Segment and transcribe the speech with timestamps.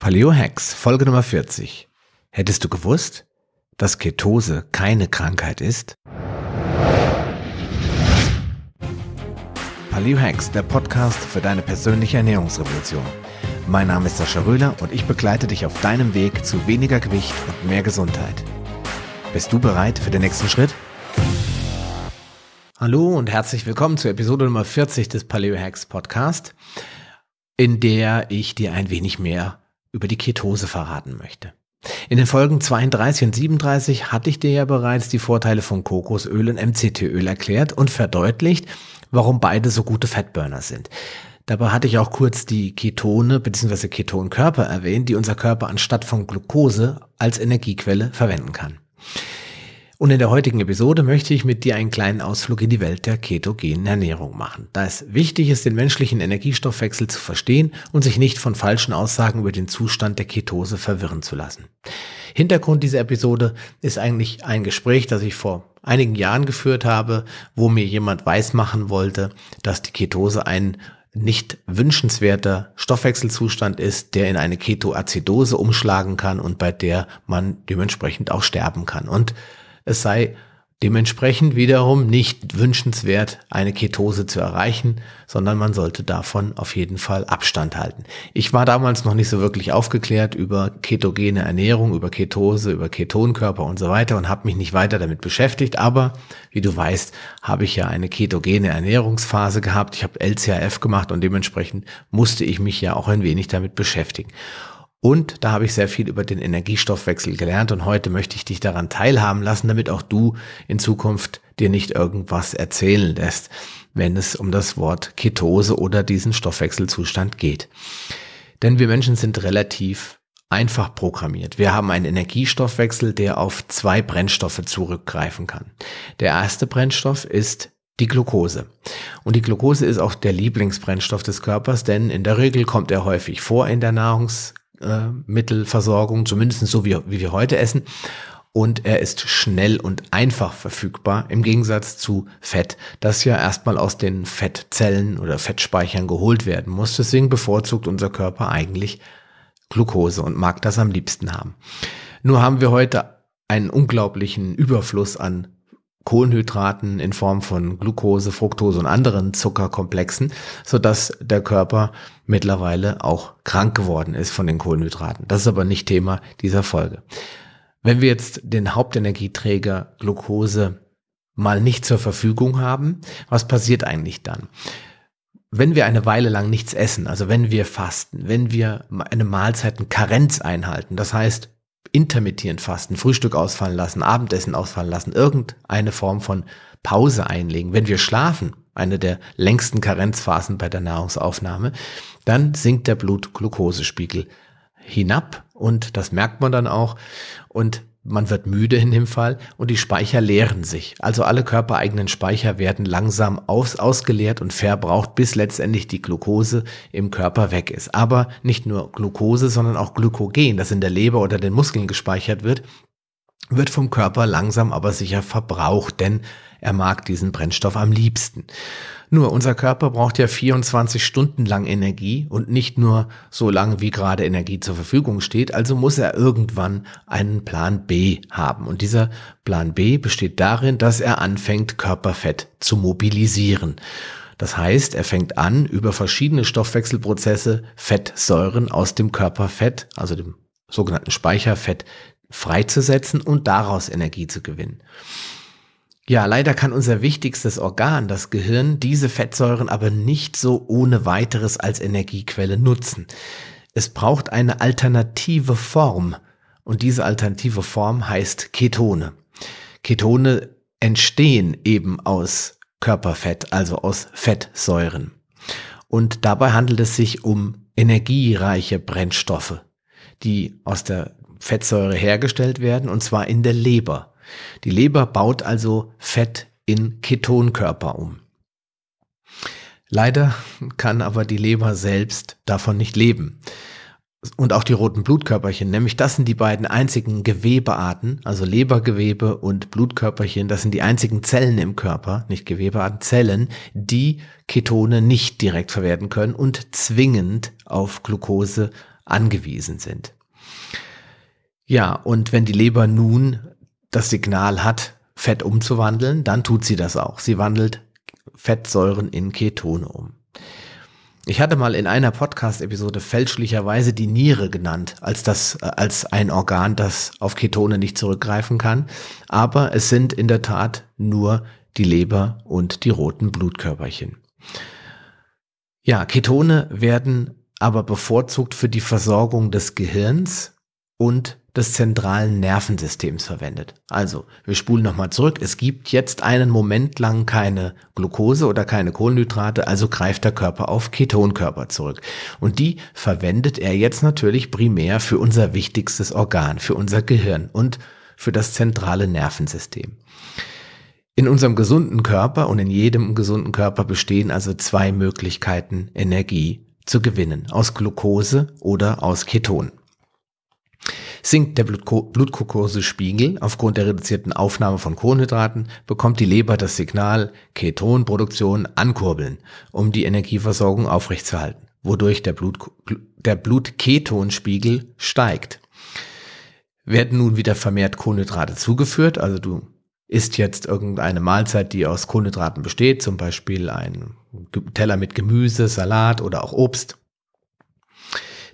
[0.00, 1.86] Paleo Hacks, Folge Nummer 40.
[2.30, 3.26] Hättest du gewusst,
[3.76, 5.94] dass Ketose keine Krankheit ist?
[9.90, 13.04] Paleo Hacks, der Podcast für deine persönliche Ernährungsrevolution.
[13.68, 17.34] Mein Name ist Sascha Röhler und ich begleite dich auf deinem Weg zu weniger Gewicht
[17.46, 18.42] und mehr Gesundheit.
[19.34, 20.74] Bist du bereit für den nächsten Schritt?
[22.78, 26.54] Hallo und herzlich willkommen zur Episode Nummer 40 des Paleo Hacks Podcast,
[27.58, 29.59] in der ich dir ein wenig mehr
[29.92, 31.52] über die Ketose verraten möchte.
[32.08, 36.48] In den Folgen 32 und 37 hatte ich dir ja bereits die Vorteile von Kokosöl
[36.50, 38.66] und MCT-Öl erklärt und verdeutlicht,
[39.10, 40.90] warum beide so gute Fettburner sind.
[41.46, 43.88] Dabei hatte ich auch kurz die Ketone bzw.
[43.88, 48.78] Ketonkörper erwähnt, die unser Körper anstatt von Glucose als Energiequelle verwenden kann.
[50.00, 53.04] Und in der heutigen Episode möchte ich mit dir einen kleinen Ausflug in die Welt
[53.04, 58.16] der ketogenen Ernährung machen, da es wichtig ist, den menschlichen Energiestoffwechsel zu verstehen und sich
[58.16, 61.66] nicht von falschen Aussagen über den Zustand der Ketose verwirren zu lassen.
[62.32, 67.68] Hintergrund dieser Episode ist eigentlich ein Gespräch, das ich vor einigen Jahren geführt habe, wo
[67.68, 69.28] mir jemand weismachen wollte,
[69.62, 70.78] dass die Ketose ein
[71.12, 78.30] nicht wünschenswerter Stoffwechselzustand ist, der in eine Ketoazidose umschlagen kann und bei der man dementsprechend
[78.30, 79.06] auch sterben kann.
[79.06, 79.34] Und
[79.84, 80.36] es sei
[80.82, 87.26] dementsprechend wiederum nicht wünschenswert, eine Ketose zu erreichen, sondern man sollte davon auf jeden Fall
[87.26, 88.04] Abstand halten.
[88.32, 93.62] Ich war damals noch nicht so wirklich aufgeklärt über ketogene Ernährung, über Ketose, über Ketonkörper
[93.62, 95.78] und so weiter und habe mich nicht weiter damit beschäftigt.
[95.78, 96.14] Aber
[96.50, 99.96] wie du weißt, habe ich ja eine ketogene Ernährungsphase gehabt.
[99.96, 104.30] Ich habe LCAF gemacht und dementsprechend musste ich mich ja auch ein wenig damit beschäftigen.
[105.02, 108.60] Und da habe ich sehr viel über den Energiestoffwechsel gelernt und heute möchte ich dich
[108.60, 110.36] daran teilhaben lassen, damit auch du
[110.68, 113.48] in Zukunft dir nicht irgendwas erzählen lässt,
[113.94, 117.68] wenn es um das Wort Ketose oder diesen Stoffwechselzustand geht.
[118.62, 121.58] Denn wir Menschen sind relativ einfach programmiert.
[121.58, 125.70] Wir haben einen Energiestoffwechsel, der auf zwei Brennstoffe zurückgreifen kann.
[126.18, 128.66] Der erste Brennstoff ist die Glucose.
[129.24, 133.04] Und die Glucose ist auch der Lieblingsbrennstoff des Körpers, denn in der Regel kommt er
[133.04, 137.82] häufig vor in der Nahrungs äh, Mittelversorgung, zumindest so wie, wie wir heute essen.
[138.52, 143.96] Und er ist schnell und einfach verfügbar im Gegensatz zu Fett, das ja erstmal aus
[143.96, 146.96] den Fettzellen oder Fettspeichern geholt werden muss.
[146.96, 149.00] Deswegen bevorzugt unser Körper eigentlich
[149.68, 151.54] Glucose und mag das am liebsten haben.
[152.24, 155.48] Nur haben wir heute einen unglaublichen Überfluss an
[156.04, 160.32] Kohlenhydraten in Form von Glucose, Fructose und anderen Zuckerkomplexen,
[160.64, 161.92] so dass der Körper
[162.26, 165.26] mittlerweile auch krank geworden ist von den Kohlenhydraten.
[165.28, 167.02] Das ist aber nicht Thema dieser Folge.
[167.82, 170.80] Wenn wir jetzt den Hauptenergieträger Glucose
[171.34, 174.48] mal nicht zur Verfügung haben, was passiert eigentlich dann?
[175.50, 180.40] Wenn wir eine Weile lang nichts essen, also wenn wir fasten, wenn wir eine Mahlzeitenkarenz
[180.40, 181.50] einhalten, das heißt
[181.92, 186.44] intermittierend fasten, Frühstück ausfallen lassen, Abendessen ausfallen lassen, irgendeine Form von
[186.82, 187.72] Pause einlegen.
[187.72, 191.72] Wenn wir schlafen, eine der längsten Karenzphasen bei der Nahrungsaufnahme,
[192.24, 194.28] dann sinkt der Blutglukosespiegel
[194.76, 196.96] hinab und das merkt man dann auch
[197.48, 200.94] und man wird müde in dem Fall und die Speicher leeren sich.
[201.00, 207.10] Also alle körpereigenen Speicher werden langsam aus, ausgeleert und verbraucht, bis letztendlich die Glucose im
[207.10, 207.94] Körper weg ist.
[207.94, 212.42] Aber nicht nur Glucose, sondern auch Glykogen, das in der Leber oder den Muskeln gespeichert
[212.42, 212.62] wird,
[213.48, 216.20] wird vom Körper langsam aber sicher verbraucht, denn
[216.60, 218.44] er mag diesen Brennstoff am liebsten.
[219.12, 223.90] Nur unser Körper braucht ja 24 Stunden lang Energie und nicht nur so lange, wie
[223.90, 225.52] gerade Energie zur Verfügung steht.
[225.52, 228.68] Also muss er irgendwann einen Plan B haben.
[228.68, 229.10] Und dieser
[229.44, 233.76] Plan B besteht darin, dass er anfängt, Körperfett zu mobilisieren.
[234.38, 240.36] Das heißt, er fängt an, über verschiedene Stoffwechselprozesse Fettsäuren aus dem Körperfett, also dem
[240.70, 241.84] sogenannten Speicherfett,
[242.30, 244.82] freizusetzen und daraus Energie zu gewinnen.
[246.10, 251.56] Ja, leider kann unser wichtigstes Organ, das Gehirn, diese Fettsäuren aber nicht so ohne weiteres
[251.56, 253.06] als Energiequelle nutzen.
[253.74, 256.16] Es braucht eine alternative Form
[256.64, 259.12] und diese alternative Form heißt Ketone.
[259.84, 260.48] Ketone
[260.80, 265.12] entstehen eben aus Körperfett, also aus Fettsäuren.
[265.86, 269.60] Und dabei handelt es sich um energiereiche Brennstoffe,
[270.24, 274.09] die aus der Fettsäure hergestellt werden, und zwar in der Leber.
[274.64, 278.20] Die Leber baut also Fett in Ketonkörper um.
[279.88, 280.34] Leider
[280.76, 283.40] kann aber die Leber selbst davon nicht leben.
[284.36, 289.70] Und auch die roten Blutkörperchen, nämlich das sind die beiden einzigen Gewebearten, also Lebergewebe und
[289.70, 295.72] Blutkörperchen, das sind die einzigen Zellen im Körper, nicht Gewebearten, Zellen, die Ketone nicht direkt
[295.72, 298.70] verwerten können und zwingend auf Glucose
[299.06, 300.12] angewiesen sind.
[301.64, 303.38] Ja, und wenn die Leber nun
[303.90, 307.18] das Signal hat, Fett umzuwandeln, dann tut sie das auch.
[307.18, 307.82] Sie wandelt
[308.34, 310.14] Fettsäuren in Ketone um.
[311.26, 316.76] Ich hatte mal in einer Podcast-Episode fälschlicherweise die Niere genannt, als das, als ein Organ,
[316.76, 318.86] das auf Ketone nicht zurückgreifen kann.
[319.28, 321.44] Aber es sind in der Tat nur
[321.76, 324.16] die Leber und die roten Blutkörperchen.
[325.82, 330.54] Ja, Ketone werden aber bevorzugt für die Versorgung des Gehirns
[331.00, 333.72] und des zentralen Nervensystems verwendet.
[333.88, 335.38] Also, wir spulen nochmal zurück.
[335.40, 340.68] Es gibt jetzt einen Moment lang keine Glucose oder keine Kohlenhydrate, also greift der Körper
[340.68, 342.02] auf Ketonkörper zurück.
[342.38, 347.78] Und die verwendet er jetzt natürlich primär für unser wichtigstes Organ, für unser Gehirn und
[348.14, 349.96] für das zentrale Nervensystem.
[351.16, 357.00] In unserem gesunden Körper und in jedem gesunden Körper bestehen also zwei Möglichkeiten, Energie zu
[357.00, 359.72] gewinnen, aus Glucose oder aus Keton.
[361.22, 368.68] Sinkt der Blutglukosespiegel aufgrund der reduzierten Aufnahme von Kohlenhydraten, bekommt die Leber das Signal Ketonproduktion
[368.74, 369.38] ankurbeln,
[369.72, 372.58] um die Energieversorgung aufrechtzuerhalten, wodurch der, Blut,
[373.16, 375.60] der Blutketonspiegel steigt.
[376.84, 379.62] Werden nun wieder vermehrt Kohlenhydrate zugeführt, also du
[380.08, 384.16] isst jetzt irgendeine Mahlzeit, die aus Kohlenhydraten besteht, zum Beispiel ein
[384.74, 386.98] Teller mit Gemüse, Salat oder auch Obst,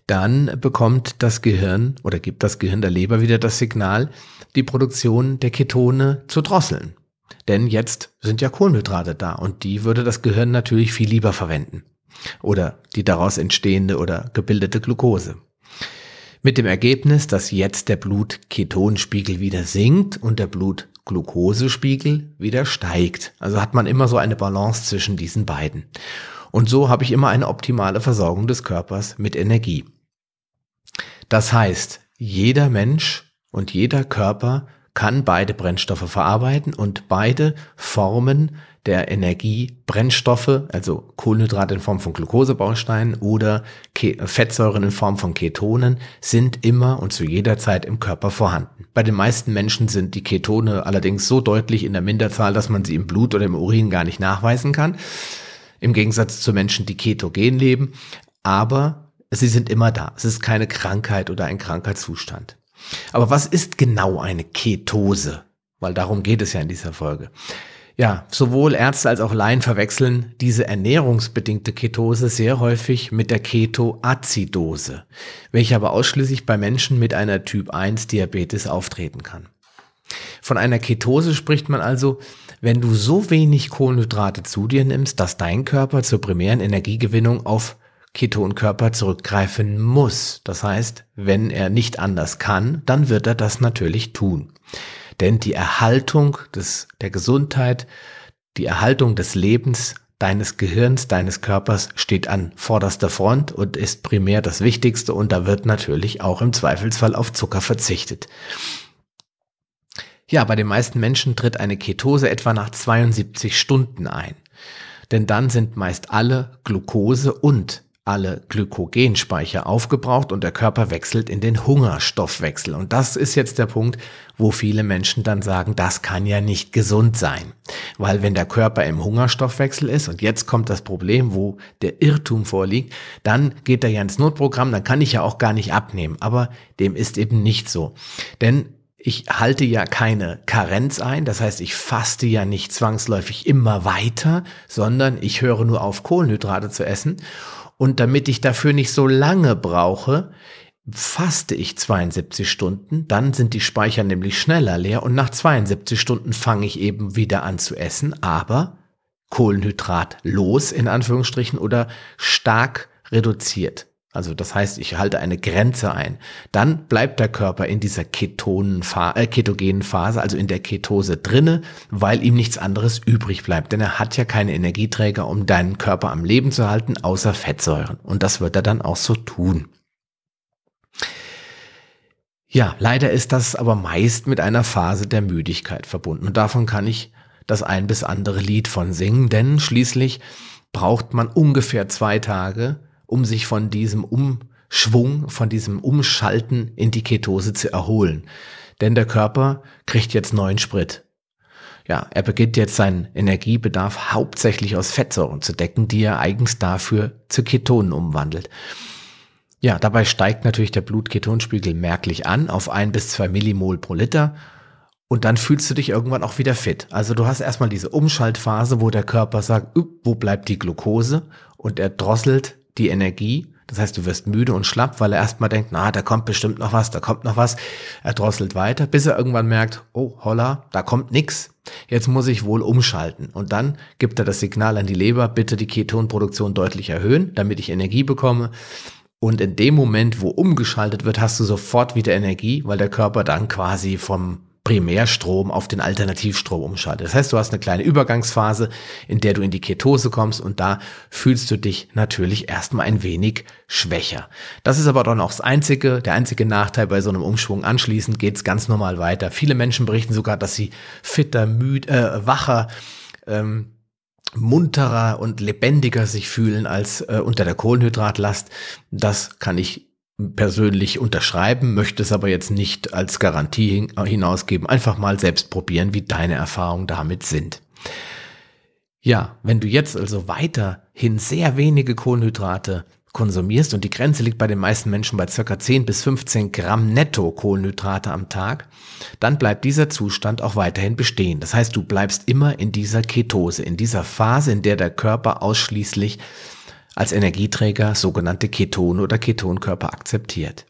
[0.07, 4.11] dann bekommt das Gehirn oder gibt das Gehirn der Leber wieder das Signal,
[4.55, 6.95] die Produktion der Ketone zu drosseln.
[7.49, 11.83] Denn jetzt sind ja Kohlenhydrate da und die würde das Gehirn natürlich viel lieber verwenden.
[12.43, 15.37] Oder die daraus entstehende oder gebildete Glucose.
[16.43, 23.35] Mit dem Ergebnis, dass jetzt der Blutketonspiegel wieder sinkt und der Blutglukosespiegel wieder steigt.
[23.41, 25.87] Also hat man immer so eine Balance zwischen diesen beiden.
[26.53, 29.85] Und so habe ich immer eine optimale Versorgung des Körpers mit Energie.
[31.29, 38.57] Das heißt, jeder Mensch und jeder Körper kann beide Brennstoffe verarbeiten und beide Formen
[38.87, 43.65] der Energie, Brennstoffe, also Kohlenhydrate in Form von Glukosebausteinen oder
[43.95, 48.87] Fettsäuren in Form von Ketonen, sind immer und zu jeder Zeit im Körper vorhanden.
[48.95, 52.85] Bei den meisten Menschen sind die Ketone allerdings so deutlich in der Minderzahl, dass man
[52.85, 54.97] sie im Blut oder im Urin gar nicht nachweisen kann.
[55.81, 57.93] Im Gegensatz zu Menschen, die ketogen leben.
[58.45, 60.13] Aber sie sind immer da.
[60.17, 62.57] Es ist keine Krankheit oder ein Krankheitszustand.
[63.13, 65.45] Aber was ist genau eine Ketose?
[65.81, 67.31] Weil darum geht es ja in dieser Folge.
[67.99, 75.05] Ja, sowohl Ärzte als auch Laien verwechseln diese ernährungsbedingte Ketose sehr häufig mit der Ketoazidose,
[75.51, 79.49] welche aber ausschließlich bei Menschen mit einer Typ 1 Diabetes auftreten kann.
[80.43, 82.21] Von einer Ketose spricht man also,
[82.61, 87.77] wenn du so wenig Kohlenhydrate zu dir nimmst, dass dein Körper zur primären Energiegewinnung auf
[88.17, 90.41] Ketonkörper zurückgreifen muss.
[90.43, 94.55] Das heißt, wenn er nicht anders kann, dann wird er das natürlich tun.
[95.21, 97.87] Denn die Erhaltung des, der Gesundheit,
[98.57, 104.41] die Erhaltung des Lebens deines Gehirns, deines Körpers steht an vorderster Front und ist primär
[104.41, 108.29] das Wichtigste und da wird natürlich auch im Zweifelsfall auf Zucker verzichtet.
[110.31, 114.35] Ja, bei den meisten Menschen tritt eine Ketose etwa nach 72 Stunden ein.
[115.11, 121.41] Denn dann sind meist alle Glucose und alle Glykogenspeicher aufgebraucht und der Körper wechselt in
[121.41, 122.75] den Hungerstoffwechsel.
[122.75, 124.01] Und das ist jetzt der Punkt,
[124.39, 127.53] wo viele Menschen dann sagen, das kann ja nicht gesund sein.
[127.99, 132.45] Weil wenn der Körper im Hungerstoffwechsel ist und jetzt kommt das Problem, wo der Irrtum
[132.45, 132.95] vorliegt,
[133.25, 136.17] dann geht er ja ins Notprogramm, dann kann ich ja auch gar nicht abnehmen.
[136.21, 137.95] Aber dem ist eben nicht so.
[138.41, 138.67] Denn
[138.99, 144.45] ich halte ja keine Karenz ein, das heißt, ich faste ja nicht zwangsläufig immer weiter,
[144.69, 147.17] sondern ich höre nur auf, Kohlenhydrate zu essen
[147.79, 150.31] und damit ich dafür nicht so lange brauche,
[150.91, 155.03] faste ich 72 Stunden, dann sind die Speicher nämlich schneller leer.
[155.03, 158.79] Und nach 72 Stunden fange ich eben wieder an zu essen, aber
[159.31, 163.89] Kohlenhydrat los in Anführungsstrichen oder stark reduziert.
[164.17, 166.19] Also das heißt, ich halte eine Grenze ein.
[166.51, 168.83] Dann bleibt der Körper in dieser ketonen
[169.15, 173.73] äh, ketogenen Phase, also in der Ketose drinne, weil ihm nichts anderes übrig bleibt.
[173.73, 177.99] Denn er hat ja keine Energieträger, um deinen Körper am Leben zu halten, außer Fettsäuren.
[178.03, 179.69] Und das wird er dann auch so tun.
[182.49, 186.27] Ja, leider ist das aber meist mit einer Phase der Müdigkeit verbunden.
[186.27, 187.13] Und davon kann ich
[187.47, 190.21] das ein bis andere Lied von singen, denn schließlich
[190.73, 197.03] braucht man ungefähr zwei Tage, um sich von diesem Umschwung, von diesem Umschalten in die
[197.03, 198.27] Ketose zu erholen.
[198.81, 201.05] Denn der Körper kriegt jetzt neuen Sprit.
[201.89, 207.13] Ja, er beginnt jetzt seinen Energiebedarf hauptsächlich aus Fettsäuren zu decken, die er eigens dafür
[207.29, 208.51] zu Ketonen umwandelt.
[209.61, 214.35] Ja, dabei steigt natürlich der Blutketonspiegel merklich an auf ein bis zwei Millimol pro Liter.
[215.09, 216.89] Und dann fühlst du dich irgendwann auch wieder fit.
[216.91, 221.23] Also du hast erstmal diese Umschaltphase, wo der Körper sagt, wo bleibt die Glucose?
[221.57, 223.47] Und er drosselt die Energie.
[223.67, 226.61] Das heißt, du wirst müde und schlapp, weil er erstmal denkt, na, da kommt bestimmt
[226.61, 227.57] noch was, da kommt noch was.
[228.05, 231.51] Er drosselt weiter, bis er irgendwann merkt, oh, holla, da kommt nix.
[231.89, 233.31] Jetzt muss ich wohl umschalten.
[233.33, 237.59] Und dann gibt er das Signal an die Leber, bitte die Ketonproduktion deutlich erhöhen, damit
[237.59, 238.53] ich Energie bekomme.
[239.19, 243.25] Und in dem Moment, wo umgeschaltet wird, hast du sofort wieder Energie, weil der Körper
[243.25, 247.07] dann quasi vom Primärstrom auf den Alternativstrom umschaltet.
[247.07, 248.69] Das heißt, du hast eine kleine Übergangsphase,
[249.07, 253.05] in der du in die Ketose kommst und da fühlst du dich natürlich erstmal ein
[253.05, 254.29] wenig schwächer.
[254.65, 257.63] Das ist aber dann auch das einzige, der einzige Nachteil bei so einem Umschwung.
[257.63, 259.31] Anschließend geht es ganz normal weiter.
[259.31, 260.71] Viele Menschen berichten sogar, dass sie
[261.01, 262.67] fitter, müde, äh, wacher,
[263.29, 263.71] ähm,
[264.35, 268.51] munterer und lebendiger sich fühlen als äh, unter der Kohlenhydratlast.
[268.91, 269.87] Das kann ich
[270.19, 274.67] persönlich unterschreiben, möchte es aber jetzt nicht als Garantie hinausgeben.
[274.67, 277.61] Einfach mal selbst probieren, wie deine Erfahrungen damit sind.
[279.03, 284.47] Ja, wenn du jetzt also weiterhin sehr wenige Kohlenhydrate konsumierst und die Grenze liegt bei
[284.47, 288.69] den meisten Menschen bei circa 10 bis 15 Gramm netto Kohlenhydrate am Tag,
[289.21, 291.41] dann bleibt dieser Zustand auch weiterhin bestehen.
[291.41, 295.43] Das heißt, du bleibst immer in dieser Ketose, in dieser Phase, in der der Körper
[295.43, 296.19] ausschließlich
[296.97, 300.67] als Energieträger sogenannte Ketone oder Ketonkörper akzeptiert.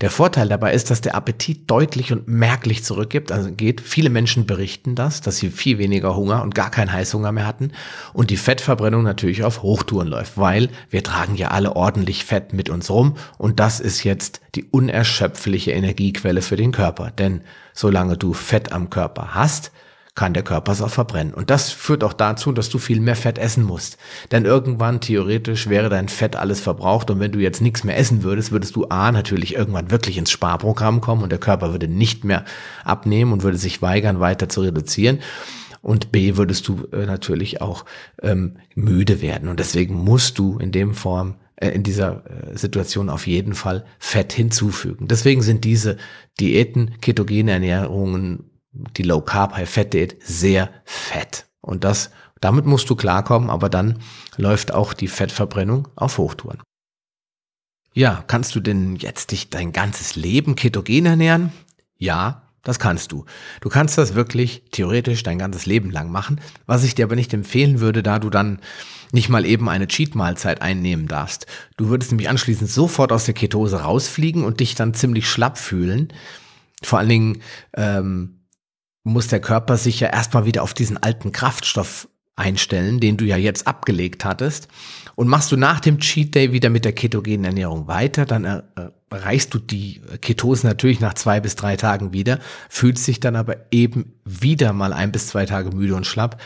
[0.00, 3.80] Der Vorteil dabei ist, dass der Appetit deutlich und merklich zurückgibt, also geht.
[3.80, 7.70] Viele Menschen berichten das, dass sie viel weniger Hunger und gar keinen Heißhunger mehr hatten
[8.12, 12.68] und die Fettverbrennung natürlich auf Hochtouren läuft, weil wir tragen ja alle ordentlich Fett mit
[12.68, 17.12] uns rum und das ist jetzt die unerschöpfliche Energiequelle für den Körper.
[17.12, 19.70] Denn solange du Fett am Körper hast,
[20.14, 21.32] kann der Körper es auch verbrennen.
[21.32, 23.96] Und das führt auch dazu, dass du viel mehr Fett essen musst.
[24.30, 28.22] Denn irgendwann theoretisch wäre dein Fett alles verbraucht und wenn du jetzt nichts mehr essen
[28.22, 32.24] würdest, würdest du A natürlich irgendwann wirklich ins Sparprogramm kommen und der Körper würde nicht
[32.24, 32.44] mehr
[32.84, 35.20] abnehmen und würde sich weigern, weiter zu reduzieren.
[35.80, 37.84] Und B würdest du äh, natürlich auch
[38.22, 39.48] ähm, müde werden.
[39.48, 43.84] Und deswegen musst du in dem Form äh, in dieser äh, Situation auf jeden Fall
[43.98, 45.08] Fett hinzufügen.
[45.08, 45.96] Deswegen sind diese
[46.38, 51.46] Diäten, ketogene Ernährungen die Low Carb High Fat Diät sehr fett.
[51.60, 52.10] Und das,
[52.40, 53.98] damit musst du klarkommen, aber dann
[54.36, 56.60] läuft auch die Fettverbrennung auf Hochtouren.
[57.94, 61.52] Ja, kannst du denn jetzt dich dein ganzes Leben ketogen ernähren?
[61.98, 63.26] Ja, das kannst du.
[63.60, 67.34] Du kannst das wirklich theoretisch dein ganzes Leben lang machen, was ich dir aber nicht
[67.34, 68.60] empfehlen würde, da du dann
[69.10, 71.46] nicht mal eben eine Cheat-Mahlzeit einnehmen darfst.
[71.76, 76.12] Du würdest nämlich anschließend sofort aus der Ketose rausfliegen und dich dann ziemlich schlapp fühlen.
[76.82, 77.42] Vor allen Dingen
[77.74, 78.41] ähm,
[79.04, 83.36] muss der Körper sich ja erstmal wieder auf diesen alten Kraftstoff einstellen, den du ja
[83.36, 84.68] jetzt abgelegt hattest.
[85.14, 88.62] Und machst du nach dem Cheat Day wieder mit der ketogenen Ernährung weiter, dann äh,
[89.10, 93.56] erreichst du die Ketose natürlich nach zwei bis drei Tagen wieder, fühlst dich dann aber
[93.70, 96.40] eben wieder mal ein bis zwei Tage müde und schlapp.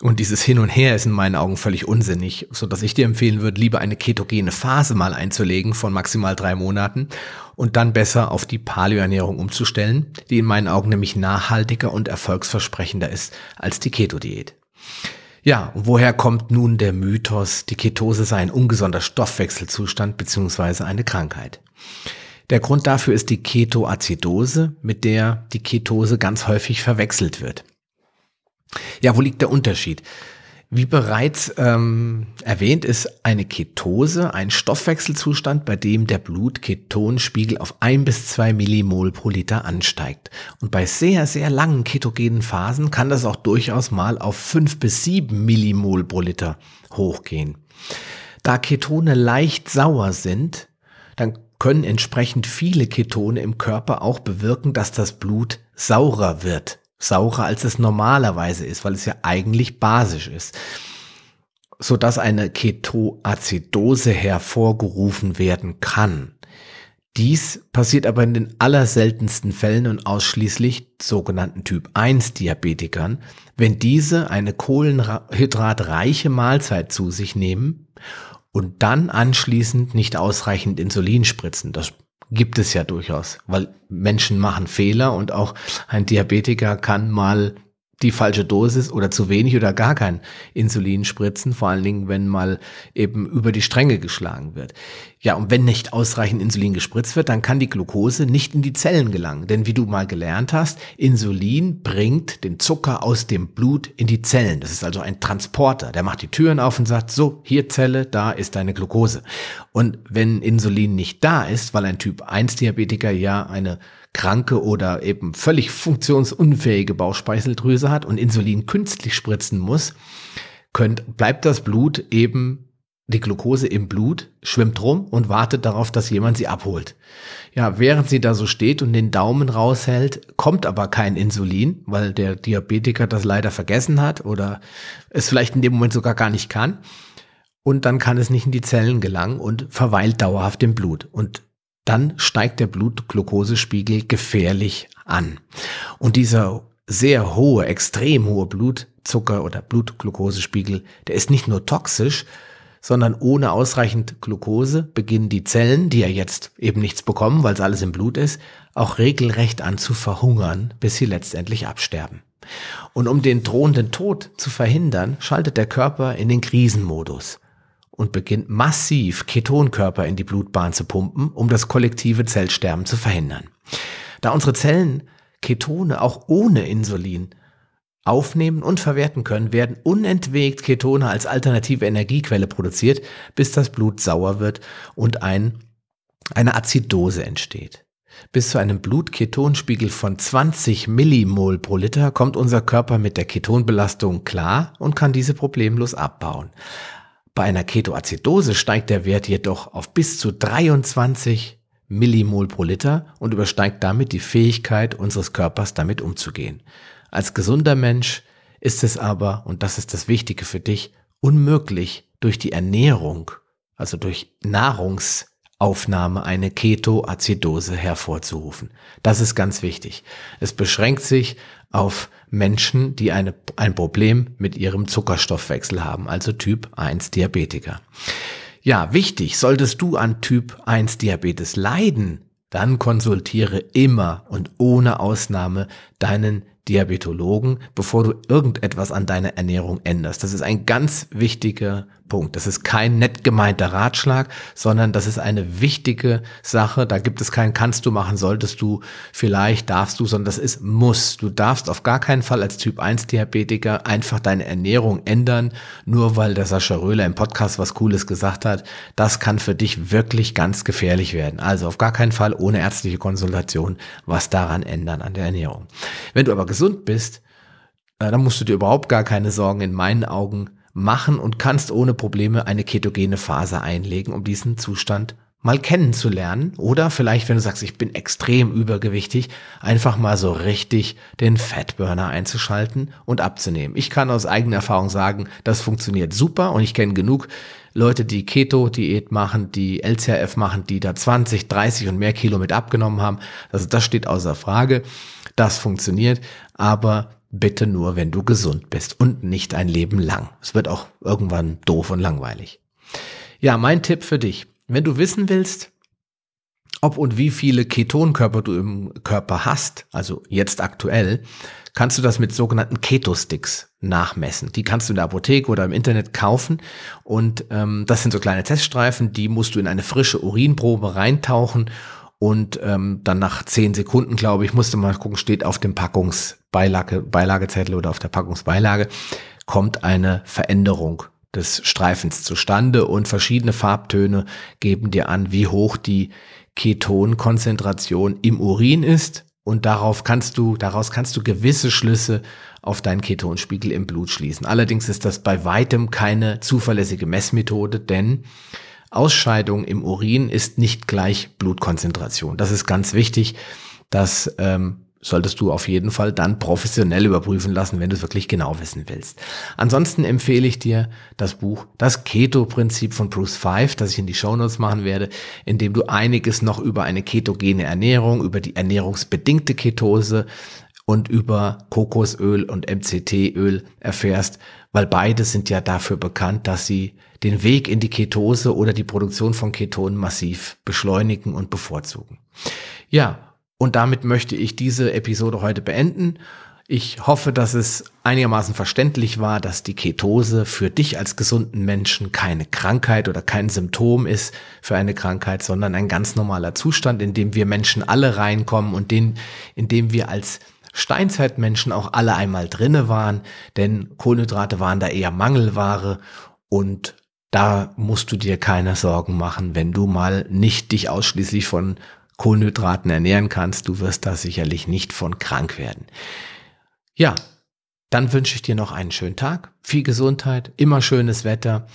[0.00, 3.04] Und dieses Hin und Her ist in meinen Augen völlig unsinnig, so dass ich dir
[3.04, 7.08] empfehlen würde, lieber eine ketogene Phase mal einzulegen von maximal drei Monaten
[7.54, 13.08] und dann besser auf die Paleoernährung umzustellen, die in meinen Augen nämlich nachhaltiger und erfolgsversprechender
[13.08, 14.54] ist als die Keto-Diät.
[15.44, 20.82] Ja, woher kommt nun der Mythos, die Ketose sei ein ungesunder Stoffwechselzustand bzw.
[20.82, 21.60] eine Krankheit?
[22.50, 27.64] Der Grund dafür ist die Ketoazidose, mit der die Ketose ganz häufig verwechselt wird.
[29.00, 30.02] Ja, wo liegt der Unterschied?
[30.76, 38.04] Wie bereits ähm, erwähnt, ist eine Ketose ein Stoffwechselzustand, bei dem der Blutketonspiegel auf ein
[38.04, 40.30] bis zwei Millimol pro Liter ansteigt.
[40.60, 45.04] Und bei sehr, sehr langen ketogenen Phasen kann das auch durchaus mal auf fünf bis
[45.04, 46.58] sieben Millimol pro Liter
[46.92, 47.56] hochgehen.
[48.42, 50.68] Da Ketone leicht sauer sind,
[51.14, 57.44] dann können entsprechend viele Ketone im Körper auch bewirken, dass das Blut saurer wird saurer
[57.44, 60.58] als es normalerweise ist, weil es ja eigentlich basisch ist,
[61.78, 66.34] so dass eine Ketoazidose hervorgerufen werden kann.
[67.16, 73.18] Dies passiert aber in den allerseltensten Fällen und ausschließlich sogenannten Typ 1 Diabetikern,
[73.56, 77.86] wenn diese eine kohlenhydratreiche Mahlzeit zu sich nehmen
[78.50, 81.72] und dann anschließend nicht ausreichend Insulin spritzen.
[81.72, 81.92] Das
[82.34, 85.54] gibt es ja durchaus, weil Menschen machen Fehler und auch
[85.88, 87.54] ein Diabetiker kann mal
[88.04, 90.20] die falsche Dosis oder zu wenig oder gar kein
[90.52, 92.60] Insulin spritzen, vor allen Dingen, wenn mal
[92.94, 94.74] eben über die Stränge geschlagen wird.
[95.20, 98.74] Ja, und wenn nicht ausreichend Insulin gespritzt wird, dann kann die Glucose nicht in die
[98.74, 99.46] Zellen gelangen.
[99.46, 104.20] Denn wie du mal gelernt hast, Insulin bringt den Zucker aus dem Blut in die
[104.20, 104.60] Zellen.
[104.60, 105.92] Das ist also ein Transporter.
[105.92, 109.22] Der macht die Türen auf und sagt, so, hier Zelle, da ist deine Glucose.
[109.72, 113.78] Und wenn Insulin nicht da ist, weil ein Typ 1 Diabetiker ja eine
[114.14, 119.94] kranke oder eben völlig funktionsunfähige Bauchspeicheldrüse hat und Insulin künstlich spritzen muss,
[120.72, 122.68] könnt, bleibt das Blut eben,
[123.06, 126.96] die Glucose im Blut, schwimmt rum und wartet darauf, dass jemand sie abholt.
[127.54, 132.14] Ja, während sie da so steht und den Daumen raushält, kommt aber kein Insulin, weil
[132.14, 134.60] der Diabetiker das leider vergessen hat oder
[135.10, 136.78] es vielleicht in dem Moment sogar gar nicht kann.
[137.62, 141.08] Und dann kann es nicht in die Zellen gelangen und verweilt dauerhaft im Blut.
[141.12, 141.42] Und
[141.84, 145.40] dann steigt der Blutglukosespiegel gefährlich an.
[145.98, 152.26] Und dieser sehr hohe, extrem hohe Blutzucker- oder Blutglukosespiegel, der ist nicht nur toxisch,
[152.80, 157.60] sondern ohne ausreichend Glucose beginnen die Zellen, die ja jetzt eben nichts bekommen, weil es
[157.60, 158.40] alles im Blut ist,
[158.74, 162.22] auch regelrecht an zu verhungern, bis sie letztendlich absterben.
[162.92, 167.40] Und um den drohenden Tod zu verhindern, schaltet der Körper in den Krisenmodus
[167.90, 173.44] und beginnt massiv Ketonkörper in die Blutbahn zu pumpen, um das kollektive Zellsterben zu verhindern.
[174.20, 175.04] Da unsere Zellen
[175.44, 177.28] Ketone auch ohne Insulin
[178.04, 183.02] aufnehmen und verwerten können, werden unentwegt Ketone als alternative Energiequelle produziert,
[183.34, 184.60] bis das Blut sauer wird
[184.94, 185.58] und ein,
[186.34, 187.84] eine Azidose entsteht.
[188.32, 194.24] Bis zu einem Blutketonspiegel von 20 Millimol pro Liter kommt unser Körper mit der Ketonbelastung
[194.24, 196.50] klar und kann diese problemlos abbauen.
[197.34, 203.34] Bei einer Ketoazidose steigt der Wert jedoch auf bis zu 23 Millimol pro Liter und
[203.34, 206.62] übersteigt damit die Fähigkeit unseres Körpers damit umzugehen.
[207.10, 208.22] Als gesunder Mensch
[208.60, 213.30] ist es aber, und das ist das Wichtige für dich, unmöglich durch die Ernährung,
[213.76, 218.70] also durch Nahrungsaufnahme eine Ketoazidose hervorzurufen.
[219.02, 220.04] Das ist ganz wichtig.
[220.40, 221.36] Es beschränkt sich
[221.70, 227.80] auf Menschen, die eine, ein Problem mit ihrem Zuckerstoffwechsel haben, also Typ 1 Diabetiker.
[228.66, 235.68] Ja, wichtig, solltest du an Typ 1 Diabetes leiden, dann konsultiere immer und ohne Ausnahme
[235.98, 240.22] deinen Diabetologen, bevor du irgendetwas an deiner Ernährung änderst.
[240.22, 242.36] Das ist ein ganz wichtiger Punkt.
[242.36, 246.86] Das ist kein nett gemeinter Ratschlag, sondern das ist eine wichtige Sache.
[246.86, 248.80] Da gibt es kein kannst du machen, solltest du,
[249.12, 251.16] vielleicht darfst du, sondern das ist muss.
[251.16, 255.52] Du darfst auf gar keinen Fall als Typ 1 Diabetiker einfach deine Ernährung ändern,
[255.86, 258.64] nur weil der Sascha Röhler im Podcast was Cooles gesagt hat.
[258.96, 261.40] Das kann für dich wirklich ganz gefährlich werden.
[261.40, 265.66] Also auf gar keinen Fall ohne ärztliche Konsultation was daran ändern an der Ernährung.
[266.14, 267.20] Wenn du aber gesund bist,
[267.98, 271.70] äh, dann musst du dir überhaupt gar keine Sorgen in meinen Augen machen und kannst
[271.70, 276.54] ohne Probleme eine ketogene Phase einlegen, um diesen Zustand mal kennenzulernen.
[276.56, 279.28] Oder vielleicht, wenn du sagst, ich bin extrem übergewichtig,
[279.60, 283.76] einfach mal so richtig den Fatburner einzuschalten und abzunehmen.
[283.76, 287.28] Ich kann aus eigener Erfahrung sagen, das funktioniert super und ich kenne genug
[287.74, 292.52] Leute, die Keto-Diät machen, die LCRF machen, die da 20, 30 und mehr Kilo mit
[292.52, 293.18] abgenommen haben.
[293.50, 294.82] Also das steht außer Frage.
[295.34, 296.20] Das funktioniert,
[296.54, 300.30] aber bitte nur, wenn du gesund bist und nicht ein Leben lang.
[300.40, 302.60] Es wird auch irgendwann doof und langweilig.
[303.40, 304.46] Ja, mein Tipp für dich.
[304.68, 305.72] Wenn du wissen willst,
[306.80, 311.22] ob und wie viele Ketonkörper du im Körper hast, also jetzt aktuell,
[311.72, 314.52] kannst du das mit sogenannten Keto-Sticks nachmessen.
[314.52, 316.62] Die kannst du in der Apotheke oder im Internet kaufen.
[317.02, 321.70] Und ähm, das sind so kleine Teststreifen, die musst du in eine frische Urinprobe reintauchen.
[322.18, 327.02] Und ähm, dann nach zehn Sekunden, glaube ich, musste mal gucken, steht auf dem Packungsbeilage,
[327.02, 328.88] Beilagezettel oder auf der Packungsbeilage,
[329.46, 331.02] kommt eine Veränderung
[331.34, 332.86] des Streifens zustande.
[332.86, 334.26] Und verschiedene Farbtöne
[334.60, 336.10] geben dir an, wie hoch die
[336.56, 342.22] Ketonkonzentration im Urin ist und darauf kannst du, daraus kannst du gewisse Schlüsse
[342.62, 344.46] auf deinen Ketonspiegel im Blut schließen.
[344.46, 348.24] Allerdings ist das bei weitem keine zuverlässige Messmethode, denn
[348.90, 352.36] Ausscheidung im Urin ist nicht gleich Blutkonzentration.
[352.36, 353.34] Das ist ganz wichtig.
[353.90, 358.26] Das ähm, solltest du auf jeden Fall dann professionell überprüfen lassen, wenn du es wirklich
[358.26, 359.20] genau wissen willst.
[359.58, 360.88] Ansonsten empfehle ich dir
[361.18, 365.10] das Buch Das Keto-Prinzip von Bruce Five, das ich in die Shownotes machen werde,
[365.44, 370.24] in dem du einiges noch über eine ketogene Ernährung, über die ernährungsbedingte Ketose
[370.86, 374.38] und über Kokosöl und MCT-Öl erfährst,
[374.72, 378.84] weil beide sind ja dafür bekannt, dass sie den Weg in die Ketose oder die
[378.84, 382.18] Produktion von Ketonen massiv beschleunigen und bevorzugen.
[382.88, 386.18] Ja, und damit möchte ich diese Episode heute beenden.
[386.66, 392.10] Ich hoffe, dass es einigermaßen verständlich war, dass die Ketose für dich als gesunden Menschen
[392.10, 397.12] keine Krankheit oder kein Symptom ist für eine Krankheit, sondern ein ganz normaler Zustand, in
[397.12, 399.14] dem wir Menschen alle reinkommen und den,
[399.54, 400.40] in dem wir als
[400.72, 403.20] Steinzeitmenschen auch alle einmal drinne waren,
[403.56, 405.98] denn Kohlenhydrate waren da eher Mangelware
[406.48, 406.96] und
[407.30, 411.76] da musst du dir keine Sorgen machen, wenn du mal nicht dich ausschließlich von
[412.16, 413.68] Kohlenhydraten ernähren kannst.
[413.68, 415.86] Du wirst da sicherlich nicht von krank werden.
[416.94, 417.14] Ja,
[417.90, 421.66] dann wünsche ich dir noch einen schönen Tag, viel Gesundheit, immer schönes Wetter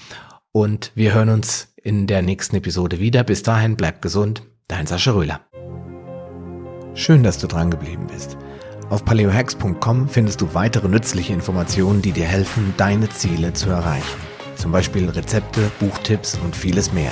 [0.51, 3.23] und wir hören uns in der nächsten Episode wieder.
[3.23, 5.41] Bis dahin, bleib gesund, dein Sascha Röhler.
[6.93, 8.37] Schön, dass du dran geblieben bist.
[8.89, 14.19] Auf paleohacks.com findest du weitere nützliche Informationen, die dir helfen, deine Ziele zu erreichen.
[14.55, 17.11] Zum Beispiel Rezepte, Buchtipps und vieles mehr.